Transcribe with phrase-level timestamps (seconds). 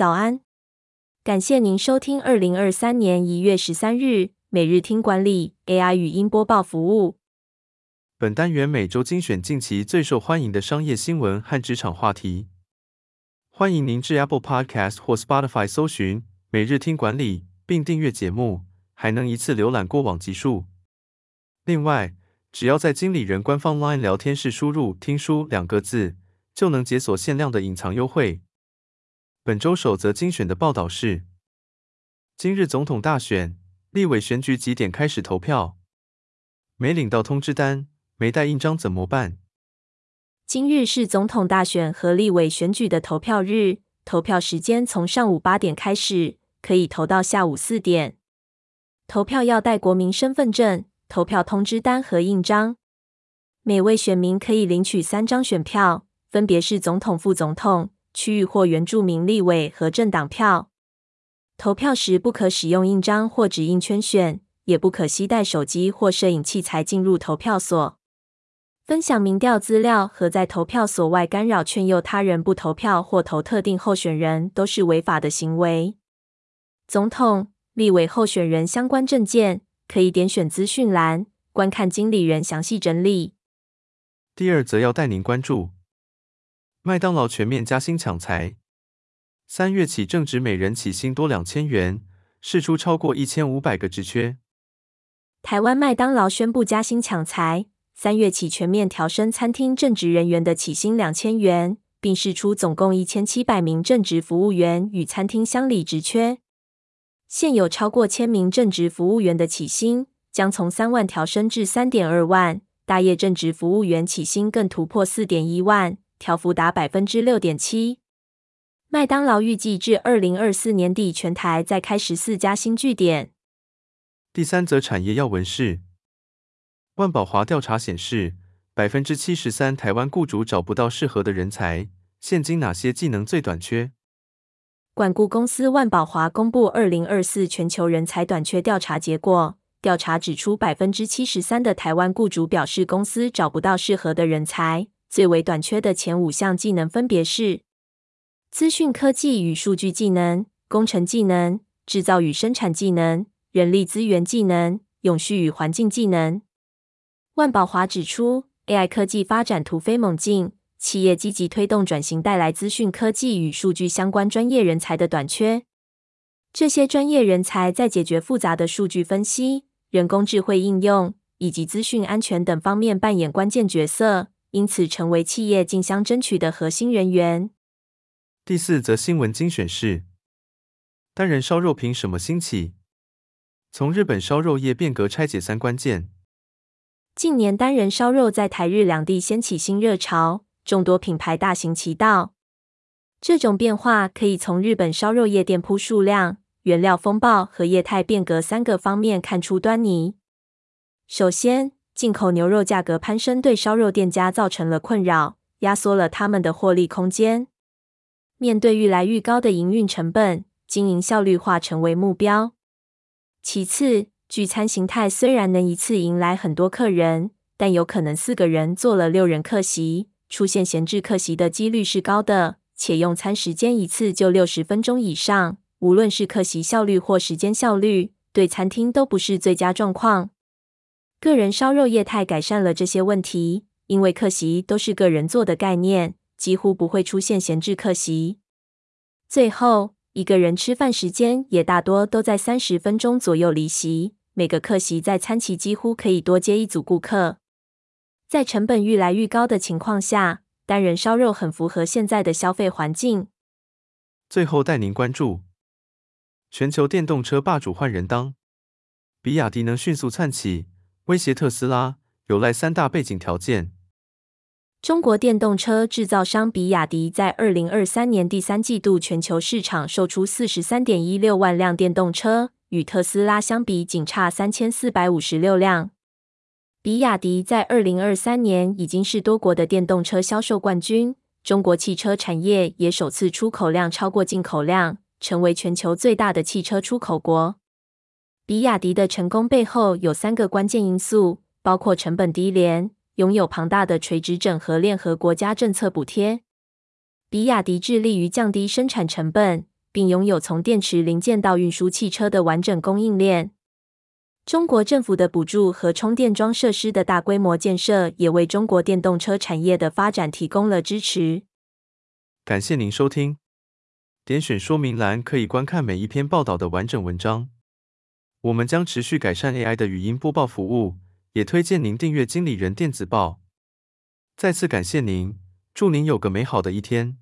[0.00, 0.40] 早安，
[1.22, 7.18] 感谢您收听二零二三年一月十三日每日听管理 AI 语音播报服务。
[8.16, 12.48] 本单元每周精选近期最受欢迎的商业新闻和职场话题。
[13.50, 18.62] 欢迎您至 Apple Podcast 或 Spotify 搜寻每日听管理，并订阅节目，
[18.94, 20.64] 还能一次浏览过往集数。
[21.66, 22.14] 另外，
[22.50, 26.16] 只要在经理人官方 LINE 聊天室输入“听书”两个字，
[26.54, 28.40] 就能解锁限量的隐藏优惠。
[29.42, 31.24] 本周首则精选的报道是：
[32.36, 33.56] 今日总统大选、
[33.90, 35.78] 立委选举几点开始投票？
[36.76, 39.38] 没领到通知单，没带印章怎么办？
[40.46, 48.18] 今日是总统大选和立委选举的投票日，投票时间从上午八点开始，可以投到下午四点。
[49.06, 50.84] 投票要带国民身份证。
[51.08, 52.76] 投票通知单和印章，
[53.62, 60.70] 每位选民可以领取三张选票，分别是总统、副总统、区域或原住民立委和政党票。
[61.56, 67.98] 投票时不可使用印章或指印圈选，也不可携带手机或摄影器材进入投票所。
[68.84, 75.96] 分享民调资料和在投票所外干扰劝诱他人不投票或投特定候选人都是违法的行为。
[76.86, 79.62] 总统、立委候选人相关证件。
[79.92, 83.34] 可以点选资讯栏观看经理人详细整理。
[84.36, 85.70] 第二则要带您关注：
[86.82, 88.56] 麦当劳全面加薪抢才，
[89.46, 92.00] 三月起正职每人起薪多两千元，
[92.40, 94.38] 试出超过一千五百个职缺。
[95.42, 106.38] 台湾麦当劳宣布加薪抢才，三月起全面调升餐厅正职人员的起薪两千元，并试出总共一千七百名正职服务员与餐厅襄理职缺。
[107.28, 117.98] 现有超过千名正职服务员的起薪将从三万调升至三点二万，大业正职服务员起薪更突破四点一万，调幅达百分之六点七。
[118.88, 123.32] 麦当劳预计至二零二四年底全台再开十四家新据点。
[124.32, 125.80] 第三则产业要闻是，
[126.96, 128.34] 万宝华调查显示，
[128.74, 131.88] 百分之七十三台湾雇主找不到适合的人才，
[132.20, 133.92] 现今哪些技能最短缺？
[134.92, 139.56] 管顾公司万宝华公布二零二四全球人才短缺调查结果。
[139.80, 144.88] 调查指出，百分之七十三的台湾雇主表示公司找不到适合的人才。
[145.10, 147.62] 最为短缺的前五项技能分别是：
[148.52, 156.40] 资讯科技与数据技能、工程技能、制造与生产技能、人力资源技能、永续与环境技能。
[157.34, 160.52] 万宝华指出，AI 科技发展突飞猛进。
[160.78, 165.64] 企业积极推动转型，带来资讯科技与数据相关专业人才的短缺。
[166.54, 177.50] 这些专业人才在解决复杂的数据分析、人工智慧应用以及资讯安全等方面扮演关键角色，因此成为企业竞相争取的核心人员。
[178.44, 180.04] 第四则新闻精选是：
[181.14, 182.74] 单人烧肉凭什么兴起？
[183.72, 186.08] 从日本烧肉业变革拆解三关键。
[187.14, 190.44] 近年单人烧肉在台日两地掀起新热潮。
[190.62, 192.34] 众多品牌大行其道，
[193.20, 200.16] 这种变化可以从日本烧肉业店铺数量、原料风暴和业态变革三个方面看出端倪。
[201.08, 207.46] 首先，进口牛肉价格攀升，对烧肉店家造成了困扰，压缩了他们的获利空间。
[208.38, 212.54] 面对愈来愈高的营运成本，经营效率化成为目标。
[213.42, 220.08] 其次，聚餐形态虽然能一次迎来很多客人，但有可能四个人坐了六人客席。
[220.30, 230.30] 出现闲置客席的几率是高的，且用餐时间一次就六十分钟以上，无论是客席效率或时间效率，对餐厅都不是最佳状况。
[231.20, 238.38] 个人烧肉业态改善了这些问题，因为客席都是个人做的概念，几乎不会出现闲置客席。
[239.28, 247.36] 最后，一个人吃饭时间也大多都在三十分钟左右离席，每个客席在餐期几乎可以多接一组顾客。
[248.26, 253.26] 在成本愈来愈高的情况下，单人烧肉很符合现在的消费环境。
[254.30, 255.40] 最后带您关注：
[256.50, 258.34] 全球电动车霸主换人当，
[259.20, 260.66] 比亚迪能迅速窜起，
[261.06, 263.72] 威胁特斯拉，有赖三大背景条件。
[264.80, 275.90] 中国电动车制造商比亚迪在二零二三年第三季度全球市场售出四十三点一六万辆电动车，与特斯拉相比，仅差三千四百五十六辆。
[276.80, 281.14] 比亚迪在二零二三年已经是多国的电动车销售冠军，
[281.44, 287.59] 中国汽车产业也首次出口量超过进口量，成为全球最大的汽车出口国。
[288.50, 296.40] 比亚迪的成功背后有三个关键因素，包括成本低廉、拥有庞大的垂直整合链和国家政策补贴。
[297.28, 303.52] 比亚迪致力于降低生产成本，并拥有从电池零件到运输汽车的完整供应链。
[304.44, 311.42] 中国政府的补助和充电桩设施的大规模建设，也为中国电动车产业的发展提供了支持。
[312.44, 313.36] 感谢您收听。
[314.24, 317.48] 点选说明栏可以观看每一篇报道的完整文章。
[318.42, 320.96] 我们将持续改善 AI 的语音播报服务，
[321.34, 323.42] 也推荐您订阅经理人电子报。
[324.34, 325.38] 再次感谢您，
[325.74, 327.18] 祝您有个美好的一天。